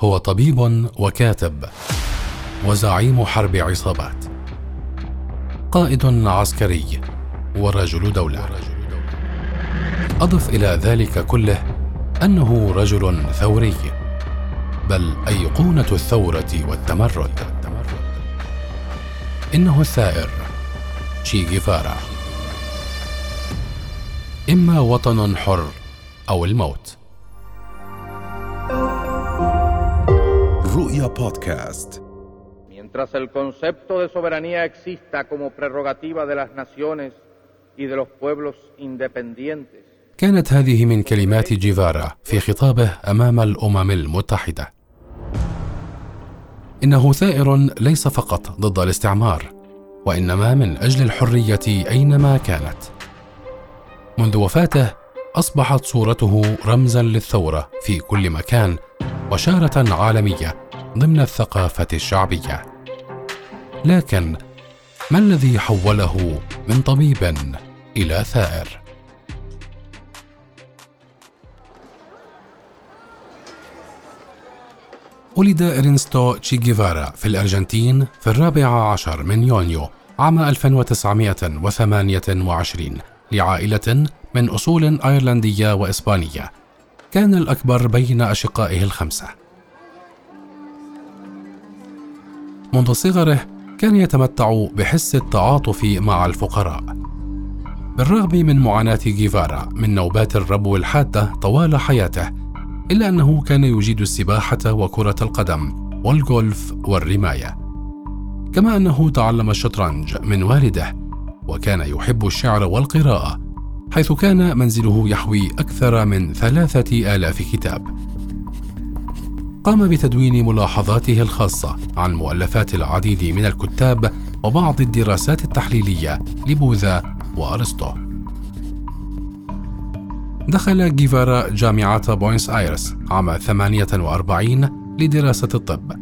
هو 0.00 0.16
طبيب 0.16 0.58
وكاتب 0.98 1.64
وزعيم 2.66 3.24
حرب 3.24 3.56
عصابات 3.56 4.24
قائد 5.72 6.06
عسكري 6.26 7.00
ورجل 7.56 8.12
دولة. 8.12 8.48
أضف 10.20 10.48
إلى 10.48 10.66
ذلك 10.66 11.26
كله 11.26 11.64
أنه 12.22 12.72
رجل 12.72 13.24
ثوري 13.32 13.74
بل 14.88 15.14
أيقونة 15.28 15.86
الثورة 15.92 16.64
والتمرد. 16.68 17.40
إنه 19.54 19.80
الثائر 19.80 20.30
تشي 21.24 21.44
جيفارا 21.44 21.96
إما 24.50 24.80
وطن 24.80 25.36
حر 25.36 25.66
أو 26.28 26.44
الموت. 26.44 26.95
رؤيا 30.96 31.06
بودكاست 31.06 32.02
Mientras 32.70 33.14
el 33.14 33.30
concepto 33.30 34.00
de 34.00 34.08
soberanía 34.08 34.64
exista 34.64 35.28
como 35.28 35.50
prerrogativa 35.50 36.24
de 36.26 36.34
las 36.34 36.50
naciones 36.54 37.12
y 37.76 37.84
de 37.86 37.96
los 37.96 38.08
pueblos 38.08 38.54
independientes, 38.78 39.84
كانت 40.18 40.52
هذه 40.52 40.84
من 40.84 41.02
كلمات 41.02 41.52
جيفارا 41.52 42.16
في 42.24 42.40
خطابه 42.40 42.90
أمام 43.08 43.40
الأمم 43.40 43.90
المتحدة. 43.90 44.72
إنه 46.84 47.12
ثائر 47.12 47.56
ليس 47.80 48.08
فقط 48.08 48.60
ضد 48.60 48.78
الاستعمار 48.78 49.52
وإنما 50.06 50.54
من 50.54 50.76
أجل 50.76 51.04
الحرية 51.04 51.60
أينما 51.66 52.36
كانت. 52.36 52.78
منذ 54.18 54.36
وفاته 54.36 54.92
أصبحت 55.34 55.84
صورته 55.84 56.56
رمزا 56.66 57.02
للثورة 57.02 57.70
في 57.82 57.98
كل 57.98 58.30
مكان 58.30 58.76
وشارة 59.32 59.94
عالمية 59.94 60.65
ضمن 60.98 61.20
الثقافة 61.20 61.86
الشعبية. 61.92 62.62
لكن 63.84 64.36
ما 65.10 65.18
الذي 65.18 65.58
حوله 65.58 66.40
من 66.68 66.82
طبيب 66.82 67.36
إلى 67.96 68.24
ثائر؟ 68.24 68.80
ولد 75.36 75.62
إرنستو 75.62 76.34
تشي 76.34 76.56
جيفارا 76.56 77.10
في 77.10 77.28
الأرجنتين 77.28 78.06
في 78.20 78.30
الرابع 78.30 78.92
عشر 78.92 79.22
من 79.22 79.42
يونيو 79.42 79.88
عام 80.18 80.38
1928 80.38 82.98
لعائلة 83.32 84.06
من 84.34 84.48
أصول 84.48 85.00
أيرلندية 85.00 85.74
وإسبانية. 85.74 86.52
كان 87.12 87.34
الأكبر 87.34 87.86
بين 87.86 88.20
أشقائه 88.20 88.82
الخمسة. 88.82 89.45
منذ 92.74 92.92
صغره 92.92 93.46
كان 93.78 93.96
يتمتع 93.96 94.66
بحس 94.76 95.14
التعاطف 95.14 95.84
مع 95.84 96.26
الفقراء. 96.26 96.84
بالرغم 97.98 98.46
من 98.46 98.58
معاناة 98.58 98.98
جيفارا 99.04 99.68
من 99.72 99.94
نوبات 99.94 100.36
الربو 100.36 100.76
الحادة 100.76 101.32
طوال 101.42 101.76
حياته 101.76 102.28
إلا 102.90 103.08
أنه 103.08 103.42
كان 103.42 103.64
يجيد 103.64 104.00
السباحة 104.00 104.58
وكرة 104.66 105.16
القدم 105.22 105.86
والجولف 106.04 106.74
والرماية. 106.84 107.58
كما 108.52 108.76
أنه 108.76 109.10
تعلم 109.10 109.50
الشطرنج 109.50 110.16
من 110.22 110.42
والده 110.42 110.96
وكان 111.48 111.80
يحب 111.80 112.26
الشعر 112.26 112.64
والقراءة 112.64 113.40
حيث 113.92 114.12
كان 114.12 114.58
منزله 114.58 115.08
يحوي 115.08 115.50
أكثر 115.58 116.04
من 116.04 116.32
ثلاثة 116.32 117.14
آلاف 117.14 117.42
كتاب. 117.52 117.86
قام 119.66 119.88
بتدوين 119.88 120.46
ملاحظاته 120.46 121.22
الخاصة 121.22 121.76
عن 121.96 122.14
مؤلفات 122.14 122.74
العديد 122.74 123.24
من 123.24 123.46
الكتاب 123.46 124.12
وبعض 124.42 124.80
الدراسات 124.80 125.44
التحليلية 125.44 126.18
لبوذا 126.46 127.16
وأرسطو. 127.36 127.88
دخل 130.48 130.96
جيفارا 130.96 131.48
جامعة 131.48 132.14
بوينس 132.14 132.50
آيرس 132.50 132.94
عام 133.10 133.36
48 133.36 134.96
لدراسة 135.00 135.48
الطب. 135.54 135.92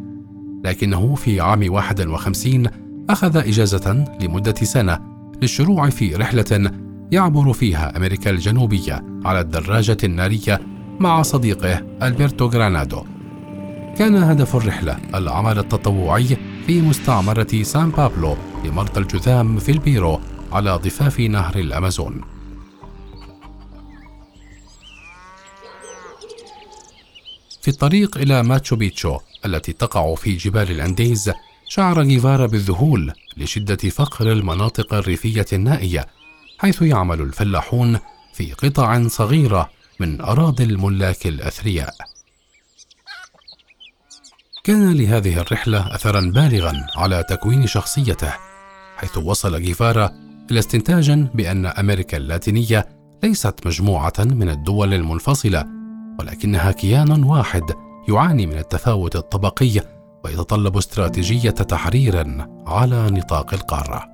لكنه 0.64 1.14
في 1.14 1.40
عام 1.40 1.72
51 1.72 2.68
أخذ 3.10 3.36
إجازة 3.36 4.04
لمدة 4.20 4.54
سنة 4.54 5.00
للشروع 5.42 5.90
في 5.90 6.14
رحلة 6.14 6.70
يعبر 7.12 7.52
فيها 7.52 7.96
أمريكا 7.96 8.30
الجنوبية 8.30 9.04
على 9.24 9.40
الدراجة 9.40 9.98
النارية 10.04 10.60
مع 11.00 11.22
صديقه 11.22 11.82
ألبرتو 12.02 12.46
غرانادو. 12.46 13.13
كان 13.98 14.16
هدف 14.16 14.56
الرحلة 14.56 14.98
العمل 15.14 15.58
التطوعي 15.58 16.36
في 16.66 16.80
مستعمرة 16.80 17.62
سان 17.62 17.90
بابلو 17.90 18.36
لمرضى 18.64 19.00
الجذام 19.00 19.58
في 19.58 19.72
البيرو 19.72 20.20
على 20.52 20.70
ضفاف 20.70 21.20
نهر 21.20 21.58
الأمازون. 21.58 22.20
في 27.62 27.68
الطريق 27.68 28.18
إلى 28.18 28.42
ماتشو 28.42 28.76
بيتشو 28.76 29.18
التي 29.46 29.72
تقع 29.72 30.14
في 30.14 30.36
جبال 30.36 30.70
الأنديز 30.70 31.32
شعر 31.68 32.02
جيفارا 32.02 32.46
بالذهول 32.46 33.12
لشدة 33.36 33.90
فقر 33.90 34.32
المناطق 34.32 34.94
الريفية 34.94 35.46
النائية 35.52 36.06
حيث 36.58 36.82
يعمل 36.82 37.20
الفلاحون 37.20 37.98
في 38.34 38.52
قطع 38.52 39.08
صغيرة 39.08 39.70
من 40.00 40.20
أراضي 40.20 40.64
الملاك 40.64 41.26
الأثرياء. 41.26 42.13
كان 44.64 44.92
لهذه 44.92 45.40
الرحلة 45.40 45.94
أثرا 45.94 46.20
بالغا 46.20 46.86
على 46.96 47.24
تكوين 47.28 47.66
شخصيته 47.66 48.32
حيث 48.96 49.18
وصل 49.18 49.62
جيفارا 49.62 50.10
إلى 50.50 50.58
استنتاج 50.58 51.10
بأن 51.10 51.66
أمريكا 51.66 52.16
اللاتينية 52.16 52.86
ليست 53.22 53.66
مجموعة 53.66 54.12
من 54.18 54.48
الدول 54.48 54.94
المنفصلة 54.94 55.64
ولكنها 56.20 56.72
كيان 56.72 57.24
واحد 57.24 57.62
يعاني 58.08 58.46
من 58.46 58.58
التفاوت 58.58 59.16
الطبقي 59.16 59.80
ويتطلب 60.24 60.76
استراتيجية 60.76 61.50
تحرير 61.50 62.46
على 62.66 63.10
نطاق 63.10 63.54
القارة. 63.54 64.04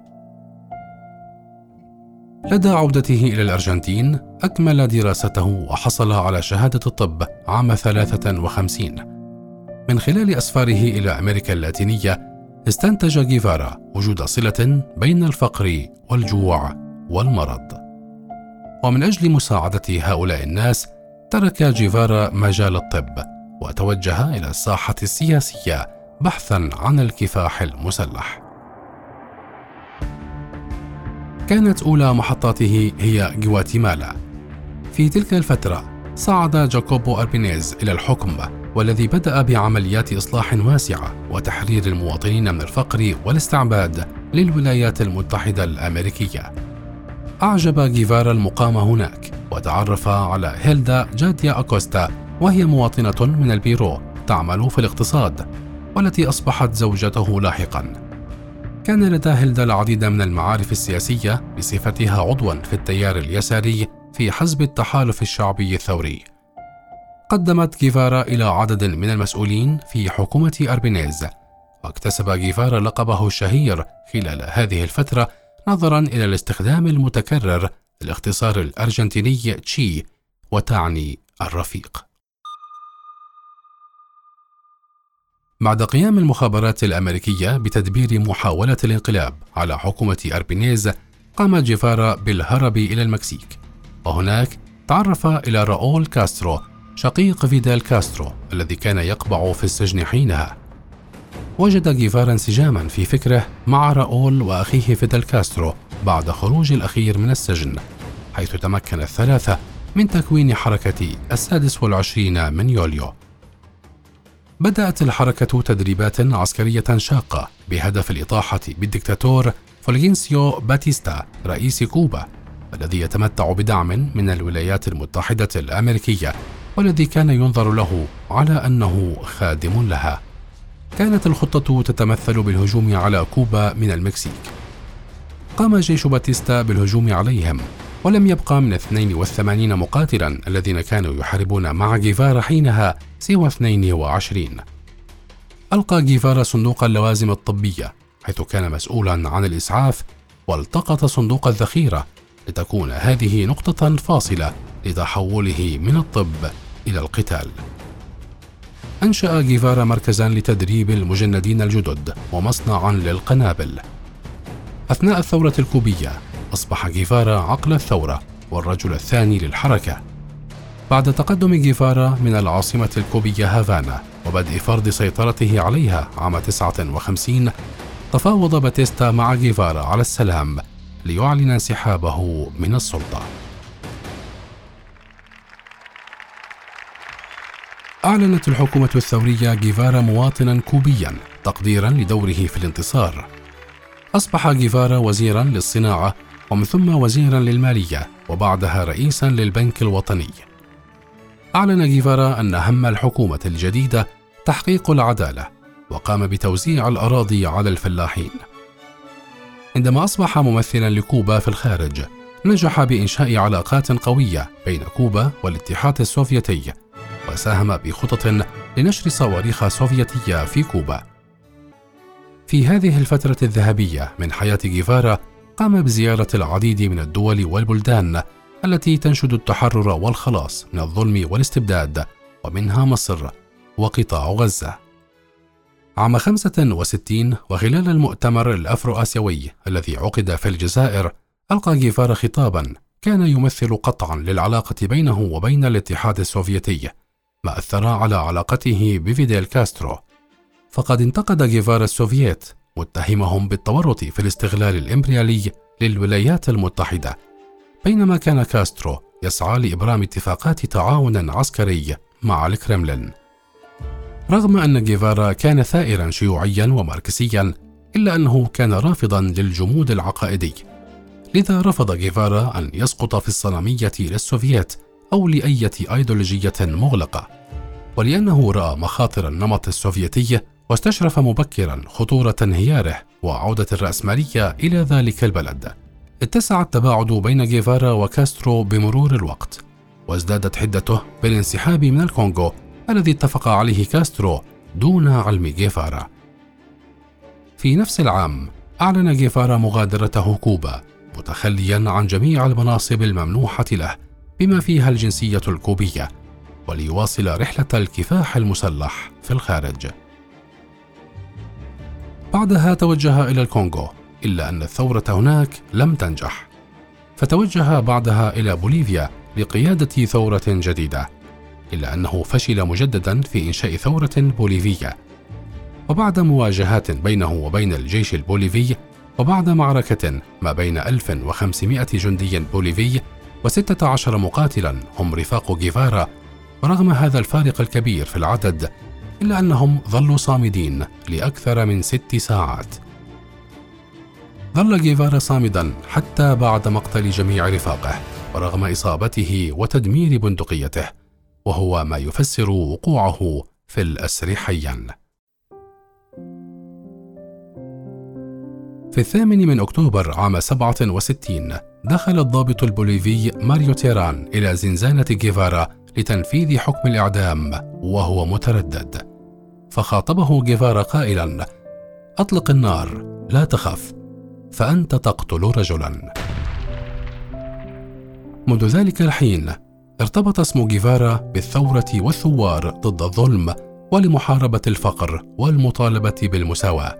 لدى 2.52 2.68
عودته 2.68 3.30
إلى 3.32 3.42
الأرجنتين 3.42 4.18
أكمل 4.42 4.88
دراسته 4.88 5.46
وحصل 5.46 6.12
على 6.12 6.42
شهادة 6.42 6.80
الطب 6.86 7.22
عام 7.48 7.74
53 7.74 9.19
من 9.90 10.00
خلال 10.00 10.34
أسفاره 10.34 10.82
إلى 10.82 11.10
أمريكا 11.10 11.52
اللاتينية 11.52 12.20
استنتج 12.68 13.18
جيفارا 13.18 13.76
وجود 13.94 14.22
صلة 14.22 14.82
بين 14.96 15.24
الفقر 15.24 15.86
والجوع 16.10 16.74
والمرض. 17.10 17.72
ومن 18.84 19.02
أجل 19.02 19.30
مساعدة 19.30 19.82
هؤلاء 19.88 20.44
الناس 20.44 20.88
ترك 21.30 21.62
جيفارا 21.62 22.30
مجال 22.30 22.76
الطب 22.76 23.18
وتوجه 23.62 24.36
إلى 24.36 24.50
الساحة 24.50 24.94
السياسية 25.02 25.86
بحثا 26.20 26.70
عن 26.76 27.00
الكفاح 27.00 27.62
المسلح. 27.62 28.42
كانت 31.48 31.82
أولى 31.82 32.14
محطاته 32.14 32.92
هي 32.98 33.34
غواتيمالا 33.46 34.16
في 34.92 35.08
تلك 35.08 35.34
الفترة 35.34 35.89
صعد 36.20 36.68
جاكوبو 36.68 37.16
أربينيز 37.16 37.76
إلى 37.82 37.92
الحكم 37.92 38.36
والذي 38.74 39.06
بدأ 39.06 39.42
بعمليات 39.42 40.12
إصلاح 40.12 40.54
واسعة 40.54 41.14
وتحرير 41.30 41.86
المواطنين 41.86 42.54
من 42.54 42.62
الفقر 42.62 43.14
والاستعباد 43.24 44.08
للولايات 44.34 45.00
المتحدة 45.00 45.64
الأمريكية. 45.64 46.52
أعجب 47.42 47.80
جيفارا 47.80 48.32
المقام 48.32 48.76
هناك 48.76 49.30
وتعرف 49.50 50.08
على 50.08 50.54
هيلدا 50.56 51.08
جاديا 51.14 51.60
أكوستا 51.60 52.08
وهي 52.40 52.64
مواطنة 52.64 53.26
من 53.26 53.50
البيرو 53.50 54.00
تعمل 54.26 54.70
في 54.70 54.78
الاقتصاد 54.78 55.46
والتي 55.96 56.28
أصبحت 56.28 56.74
زوجته 56.74 57.40
لاحقا 57.40 57.92
كان 58.84 59.04
لدى 59.04 59.30
هيلدا 59.30 59.64
العديد 59.64 60.04
من 60.04 60.22
المعارف 60.22 60.72
السياسية 60.72 61.42
بصفتها 61.58 62.20
عضوا 62.20 62.54
في 62.54 62.72
التيار 62.72 63.16
اليساري 63.16 63.99
في 64.20 64.32
حزب 64.32 64.62
التحالف 64.62 65.22
الشعبي 65.22 65.74
الثوري. 65.74 66.24
قدمت 67.30 67.80
جيفارا 67.80 68.22
إلى 68.22 68.44
عدد 68.44 68.84
من 68.84 69.10
المسؤولين 69.10 69.78
في 69.92 70.10
حكومة 70.10 70.66
أربينيز 70.68 71.26
واكتسب 71.84 72.30
جيفارا 72.30 72.80
لقبه 72.80 73.26
الشهير 73.26 73.84
خلال 74.12 74.50
هذه 74.52 74.84
الفترة 74.84 75.28
نظرا 75.68 75.98
إلى 75.98 76.24
الاستخدام 76.24 76.86
المتكرر 76.86 77.68
الاختصار 78.02 78.60
الأرجنتيني 78.60 79.54
تشي 79.54 80.06
وتعني 80.50 81.18
الرفيق. 81.42 82.04
بعد 85.60 85.82
قيام 85.82 86.18
المخابرات 86.18 86.84
الأمريكية 86.84 87.56
بتدبير 87.56 88.20
محاولة 88.20 88.76
الانقلاب 88.84 89.34
على 89.56 89.78
حكومة 89.78 90.30
أربينيز 90.34 90.90
قام 91.36 91.58
جيفارا 91.58 92.14
بالهرب 92.14 92.76
إلى 92.76 93.02
المكسيك. 93.02 93.59
وهناك 94.04 94.58
تعرف 94.88 95.26
إلى 95.26 95.64
راؤول 95.64 96.06
كاسترو 96.06 96.60
شقيق 96.94 97.46
فيدال 97.46 97.80
كاسترو 97.80 98.32
الذي 98.52 98.76
كان 98.76 98.98
يقبع 98.98 99.52
في 99.52 99.64
السجن 99.64 100.04
حينها. 100.06 100.56
وجد 101.58 101.88
جيفارا 101.88 102.32
انسجاما 102.32 102.88
في 102.88 103.04
فكره 103.04 103.46
مع 103.66 103.92
راؤول 103.92 104.42
وأخيه 104.42 104.94
فيدال 104.94 105.26
كاسترو 105.26 105.74
بعد 106.06 106.30
خروج 106.30 106.72
الأخير 106.72 107.18
من 107.18 107.30
السجن 107.30 107.76
حيث 108.34 108.56
تمكن 108.56 109.00
الثلاثة 109.00 109.58
من 109.96 110.08
تكوين 110.08 110.54
حركة 110.54 111.08
السادس 111.32 111.82
والعشرين 111.82 112.52
من 112.52 112.70
يوليو. 112.70 113.12
بدأت 114.60 115.02
الحركة 115.02 115.62
تدريبات 115.62 116.20
عسكرية 116.20 116.84
شاقة 116.96 117.48
بهدف 117.68 118.10
الإطاحة 118.10 118.60
بالدكتاتور 118.78 119.52
فولجينسيو 119.82 120.50
باتيستا 120.50 121.26
رئيس 121.46 121.82
كوبا. 121.82 122.26
الذي 122.74 123.00
يتمتع 123.00 123.52
بدعم 123.52 124.10
من 124.14 124.30
الولايات 124.30 124.88
المتحدة 124.88 125.48
الأمريكية 125.56 126.34
والذي 126.76 127.06
كان 127.06 127.30
ينظر 127.30 127.72
له 127.72 128.06
على 128.30 128.52
أنه 128.52 129.16
خادم 129.22 129.88
لها. 129.88 130.20
كانت 130.98 131.26
الخطة 131.26 131.82
تتمثل 131.82 132.42
بالهجوم 132.42 132.96
على 132.96 133.26
كوبا 133.34 133.72
من 133.72 133.90
المكسيك. 133.90 134.60
قام 135.56 135.76
جيش 135.76 136.06
باتيستا 136.06 136.62
بالهجوم 136.62 137.12
عليهم 137.12 137.60
ولم 138.04 138.26
يبقى 138.26 138.62
من 138.62 138.72
82 138.72 139.74
مقاتلا 139.76 140.40
الذين 140.46 140.80
كانوا 140.80 141.14
يحاربون 141.14 141.70
مع 141.70 141.96
جيفارا 141.96 142.40
حينها 142.40 142.94
سوى 143.18 143.46
22 143.46 144.48
ألقى 145.72 146.02
جيفارا 146.02 146.42
صندوق 146.42 146.84
اللوازم 146.84 147.30
الطبية 147.30 147.92
حيث 148.24 148.40
كان 148.42 148.70
مسؤولا 148.70 149.28
عن 149.28 149.44
الإسعاف 149.44 150.02
والتقط 150.46 151.04
صندوق 151.04 151.48
الذخيرة 151.48 152.06
لتكون 152.48 152.90
هذه 152.90 153.46
نقطة 153.46 153.96
فاصلة 153.96 154.52
لتحوله 154.86 155.78
من 155.82 155.96
الطب 155.96 156.50
إلى 156.86 156.98
القتال. 156.98 157.50
أنشأ 159.02 159.40
جيفارا 159.40 159.84
مركزا 159.84 160.28
لتدريب 160.28 160.90
المجندين 160.90 161.62
الجدد 161.62 162.14
ومصنعا 162.32 162.92
للقنابل. 162.92 163.80
أثناء 164.90 165.18
الثورة 165.18 165.52
الكوبية 165.58 166.12
أصبح 166.54 166.88
جيفارا 166.88 167.40
عقل 167.40 167.72
الثورة 167.72 168.22
والرجل 168.50 168.92
الثاني 168.92 169.38
للحركة. 169.38 170.00
بعد 170.90 171.14
تقدم 171.14 171.54
جيفارا 171.54 172.18
من 172.24 172.34
العاصمة 172.34 172.90
الكوبية 172.96 173.58
هافانا 173.58 174.02
وبدء 174.26 174.58
فرض 174.58 174.88
سيطرته 174.88 175.60
عليها 175.60 176.08
عام 176.18 176.38
59 176.38 177.50
تفاوض 178.12 178.62
باتيستا 178.62 179.10
مع 179.10 179.34
جيفارا 179.34 179.82
على 179.82 180.00
السلام. 180.00 180.58
ليعلن 181.04 181.50
انسحابه 181.50 182.50
من 182.58 182.74
السلطة. 182.74 183.22
أعلنت 188.04 188.48
الحكومة 188.48 188.90
الثورية 188.96 189.54
جيفارا 189.54 190.00
مواطنا 190.00 190.60
كوبيا 190.60 191.16
تقديرا 191.44 191.90
لدوره 191.90 192.32
في 192.32 192.56
الانتصار. 192.56 193.26
أصبح 194.14 194.50
جيفارا 194.50 194.96
وزيرا 194.96 195.42
للصناعة 195.42 196.14
ومن 196.50 196.64
ثم 196.64 196.94
وزيرا 196.94 197.40
للمالية 197.40 198.08
وبعدها 198.28 198.84
رئيسا 198.84 199.26
للبنك 199.26 199.82
الوطني. 199.82 200.30
أعلن 201.54 201.84
جيفارا 201.84 202.40
أن 202.40 202.54
هم 202.54 202.86
الحكومة 202.86 203.40
الجديدة 203.46 204.06
تحقيق 204.44 204.90
العدالة 204.90 205.48
وقام 205.90 206.26
بتوزيع 206.26 206.88
الأراضي 206.88 207.46
على 207.46 207.70
الفلاحين. 207.70 208.30
عندما 209.76 210.04
أصبح 210.04 210.38
ممثلا 210.38 210.90
لكوبا 210.90 211.38
في 211.38 211.48
الخارج 211.48 212.04
نجح 212.46 212.84
بإنشاء 212.84 213.36
علاقات 213.36 213.92
قوية 213.92 214.50
بين 214.66 214.82
كوبا 214.82 215.30
والاتحاد 215.42 216.00
السوفيتي 216.00 216.72
وساهم 217.28 217.76
بخطط 217.76 218.44
لنشر 218.76 219.10
صواريخ 219.10 219.68
سوفيتية 219.68 220.44
في 220.44 220.62
كوبا. 220.62 221.02
في 222.46 222.66
هذه 222.66 222.98
الفترة 222.98 223.36
الذهبية 223.42 224.12
من 224.18 224.32
حياة 224.32 224.58
جيفارا 224.64 225.18
قام 225.56 225.82
بزيارة 225.82 226.28
العديد 226.34 226.82
من 226.82 226.98
الدول 226.98 227.44
والبلدان 227.44 228.22
التي 228.64 228.96
تنشد 228.96 229.32
التحرر 229.32 229.88
والخلاص 229.88 230.66
من 230.72 230.80
الظلم 230.80 231.26
والاستبداد 231.30 232.04
ومنها 232.44 232.84
مصر 232.84 233.30
وقطاع 233.78 234.26
غزة. 234.26 234.89
عام 236.00 236.18
65 236.18 237.36
وخلال 237.50 237.88
المؤتمر 237.88 238.54
الأفرو 238.54 238.94
آسيوي 238.94 239.50
الذي 239.66 239.96
عقد 239.96 240.34
في 240.34 240.48
الجزائر 240.48 241.12
ألقى 241.52 241.78
جيفارا 241.78 242.14
خطابا 242.14 242.74
كان 243.02 243.26
يمثل 243.26 243.76
قطعا 243.76 244.16
للعلاقة 244.16 244.86
بينه 244.86 245.20
وبين 245.20 245.64
الاتحاد 245.64 246.20
السوفيتي 246.20 246.88
ما 247.44 247.58
أثر 247.58 247.86
على 247.86 248.16
علاقته 248.16 248.98
بفيديل 248.98 249.44
كاسترو. 249.44 249.98
فقد 250.70 251.00
انتقد 251.00 251.42
جيفار 251.42 251.84
السوفييت 251.84 252.44
متهمهم 252.76 253.48
بالتورط 253.48 254.04
في 254.04 254.20
الاستغلال 254.20 254.76
الإمبريالي 254.76 255.52
للولايات 255.80 256.48
المتحدة 256.48 257.18
بينما 257.84 258.16
كان 258.16 258.42
كاسترو 258.42 258.98
يسعى 259.22 259.58
لإبرام 259.58 260.02
اتفاقات 260.02 260.66
تعاون 260.66 261.30
عسكري 261.30 261.96
مع 262.22 262.46
الكرملين. 262.46 263.19
رغم 264.30 264.56
أن 264.56 264.84
جيفارا 264.84 265.32
كان 265.32 265.62
ثائرا 265.62 266.10
شيوعيا 266.10 266.66
وماركسيا 266.66 267.54
إلا 267.96 268.14
أنه 268.14 268.46
كان 268.46 268.72
رافضا 268.72 269.20
للجمود 269.20 269.90
العقائدي. 269.90 270.54
لذا 271.34 271.60
رفض 271.60 271.92
جيفارا 271.96 272.58
أن 272.58 272.70
يسقط 272.74 273.16
في 273.16 273.28
الصنمية 273.28 273.92
للسوفييت 274.00 274.76
أو 275.12 275.28
لأية 275.28 275.70
أيديولوجية 275.94 276.52
مغلقة. 276.60 277.28
ولأنه 277.96 278.52
رأى 278.52 278.76
مخاطر 278.76 279.28
النمط 279.28 279.68
السوفيتي 279.68 280.40
واستشرف 280.70 281.18
مبكرا 281.18 281.82
خطورة 281.86 282.36
انهياره 282.42 282.96
وعودة 283.22 283.66
الرأسمالية 283.72 284.56
إلى 284.60 284.78
ذلك 284.78 285.24
البلد. 285.24 285.72
اتسع 286.22 286.62
التباعد 286.62 287.06
بين 287.06 287.44
جيفارا 287.44 287.92
وكاسترو 287.92 288.62
بمرور 288.62 289.14
الوقت 289.14 289.64
وازدادت 290.08 290.56
حدته 290.56 291.00
بالانسحاب 291.22 291.84
من 291.84 292.00
الكونغو 292.00 292.52
الذي 292.90 293.10
اتفق 293.10 293.48
عليه 293.48 293.86
كاسترو 293.86 294.42
دون 294.74 295.08
علم 295.08 295.46
جيفارا. 295.46 296.08
في 297.58 297.76
نفس 297.76 298.00
العام 298.00 298.50
أعلن 298.80 299.12
جيفارا 299.12 299.56
مغادرته 299.56 300.36
كوبا 300.36 300.82
متخليا 301.18 301.84
عن 301.86 302.06
جميع 302.06 302.46
المناصب 302.46 303.02
الممنوحة 303.02 303.64
له 303.72 303.96
بما 304.40 304.60
فيها 304.60 304.88
الجنسية 304.88 305.40
الكوبية 305.48 306.08
وليواصل 306.68 307.40
رحلة 307.40 307.66
الكفاح 307.74 308.36
المسلح 308.36 309.10
في 309.22 309.30
الخارج. 309.30 309.86
بعدها 312.32 312.74
توجه 312.74 313.28
إلى 313.28 313.42
الكونغو 313.42 313.88
إلا 314.24 314.48
أن 314.48 314.62
الثورة 314.62 315.04
هناك 315.08 315.48
لم 315.72 315.94
تنجح. 315.94 316.48
فتوجه 317.16 317.80
بعدها 317.80 318.36
إلى 318.36 318.56
بوليفيا 318.56 319.10
لقيادة 319.36 320.04
ثورة 320.04 320.42
جديدة. 320.46 321.19
إلا 321.72 321.94
أنه 321.94 322.22
فشل 322.22 322.64
مجددا 322.64 323.20
في 323.20 323.46
إنشاء 323.46 323.76
ثورة 323.76 324.10
بوليفية. 324.16 324.96
وبعد 325.88 326.20
مواجهات 326.20 326.90
بينه 326.90 327.32
وبين 327.32 327.72
الجيش 327.72 328.14
البوليفي 328.14 328.76
وبعد 329.18 329.48
معركة 329.48 330.20
ما 330.42 330.52
بين 330.52 330.78
1500 330.78 331.86
جندي 331.94 332.38
بوليفي 332.38 333.00
و16 333.48 334.08
مقاتلا 334.08 334.76
هم 334.98 335.14
رفاق 335.14 335.58
جيفارا 335.58 336.08
ورغم 336.62 336.90
هذا 336.90 337.18
الفارق 337.18 337.60
الكبير 337.60 338.06
في 338.06 338.16
العدد 338.16 338.70
إلا 339.22 339.38
أنهم 339.38 339.78
ظلوا 339.88 340.16
صامدين 340.16 340.84
لأكثر 341.08 341.66
من 341.66 341.82
ست 341.82 342.16
ساعات. 342.16 342.74
ظل 344.54 344.80
جيفارا 344.80 345.18
صامدا 345.18 345.74
حتى 345.88 346.34
بعد 346.34 346.68
مقتل 346.68 347.10
جميع 347.10 347.48
رفاقه 347.48 348.00
ورغم 348.34 348.64
إصابته 348.64 349.50
وتدمير 349.52 350.18
بندقيته. 350.18 350.99
وهو 351.50 351.84
ما 351.84 351.96
يفسر 351.96 352.50
وقوعه 352.50 353.42
في 353.66 353.80
الأسر 353.80 354.34
حيا. 354.34 354.86
في 358.92 358.98
الثامن 358.98 359.46
من 359.46 359.60
أكتوبر 359.60 360.20
عام 360.20 360.40
67 360.40 361.52
دخل 361.84 362.18
الضابط 362.18 362.62
البوليفي 362.62 363.30
ماريو 363.40 363.72
تيران 363.72 364.28
إلى 364.34 364.56
زنزانة 364.56 365.04
جيفارا 365.10 365.68
لتنفيذ 365.96 366.58
حكم 366.58 366.88
الإعدام 366.88 367.52
وهو 367.82 368.26
متردد. 368.26 369.02
فخاطبه 369.70 370.42
جيفارا 370.42 370.82
قائلا 370.82 371.46
أطلق 372.18 372.50
النار 372.50 373.04
لا 373.30 373.44
تخف 373.44 373.92
فأنت 374.52 374.94
تقتل 374.94 375.52
رجلا. 375.56 376.14
منذ 378.46 378.66
ذلك 378.66 379.02
الحين 379.02 379.52
ارتبط 380.00 380.40
اسم 380.40 380.66
جيفارا 380.66 381.30
بالثورة 381.34 381.84
والثوار 381.94 382.70
ضد 382.70 383.02
الظلم 383.02 383.54
ولمحاربة 383.92 384.60
الفقر 384.66 385.24
والمطالبة 385.38 386.14
بالمساواة. 386.22 386.96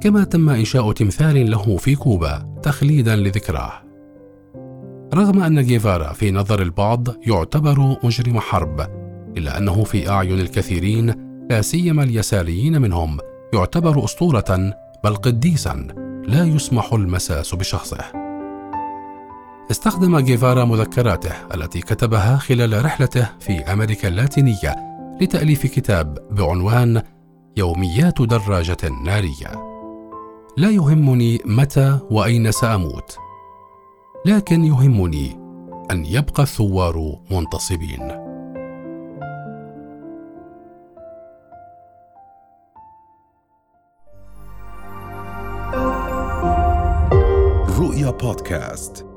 كما 0.00 0.24
تم 0.24 0.50
إنشاء 0.50 0.92
تمثال 0.92 1.50
له 1.50 1.76
في 1.76 1.94
كوبا 1.94 2.58
تخليدا 2.62 3.16
لذكراه. 3.16 3.72
رغم 5.14 5.42
أن 5.42 5.62
جيفارا 5.62 6.12
في 6.12 6.30
نظر 6.30 6.62
البعض 6.62 7.08
يعتبر 7.26 7.96
مجرم 8.04 8.40
حرب 8.40 8.80
إلا 9.36 9.58
أنه 9.58 9.84
في 9.84 10.10
أعين 10.10 10.40
الكثيرين 10.40 11.14
لا 11.50 11.62
سيما 11.62 12.02
اليساريين 12.02 12.82
منهم 12.82 13.18
يعتبر 13.54 14.04
أسطورة 14.04 14.74
بل 15.04 15.16
قديسا 15.16 15.86
لا 16.26 16.44
يسمح 16.44 16.92
المساس 16.92 17.54
بشخصه. 17.54 18.23
استخدم 19.70 20.18
جيفارا 20.18 20.64
مذكراته 20.64 21.32
التي 21.54 21.80
كتبها 21.80 22.36
خلال 22.36 22.84
رحلته 22.84 23.28
في 23.40 23.72
أمريكا 23.72 24.08
اللاتينية 24.08 24.76
لتأليف 25.20 25.66
كتاب 25.66 26.18
بعنوان 26.30 27.02
يوميات 27.56 28.22
دراجة 28.22 28.76
نارية. 29.04 29.74
لا 30.56 30.70
يهمني 30.70 31.40
متى 31.44 31.98
وأين 32.10 32.52
سأموت 32.52 33.16
لكن 34.26 34.64
يهمني 34.64 35.38
أن 35.90 36.06
يبقى 36.06 36.42
الثوار 36.42 37.18
منتصبين. 37.30 38.10
رؤيا 47.78 48.10
بودكاست. 48.10 49.13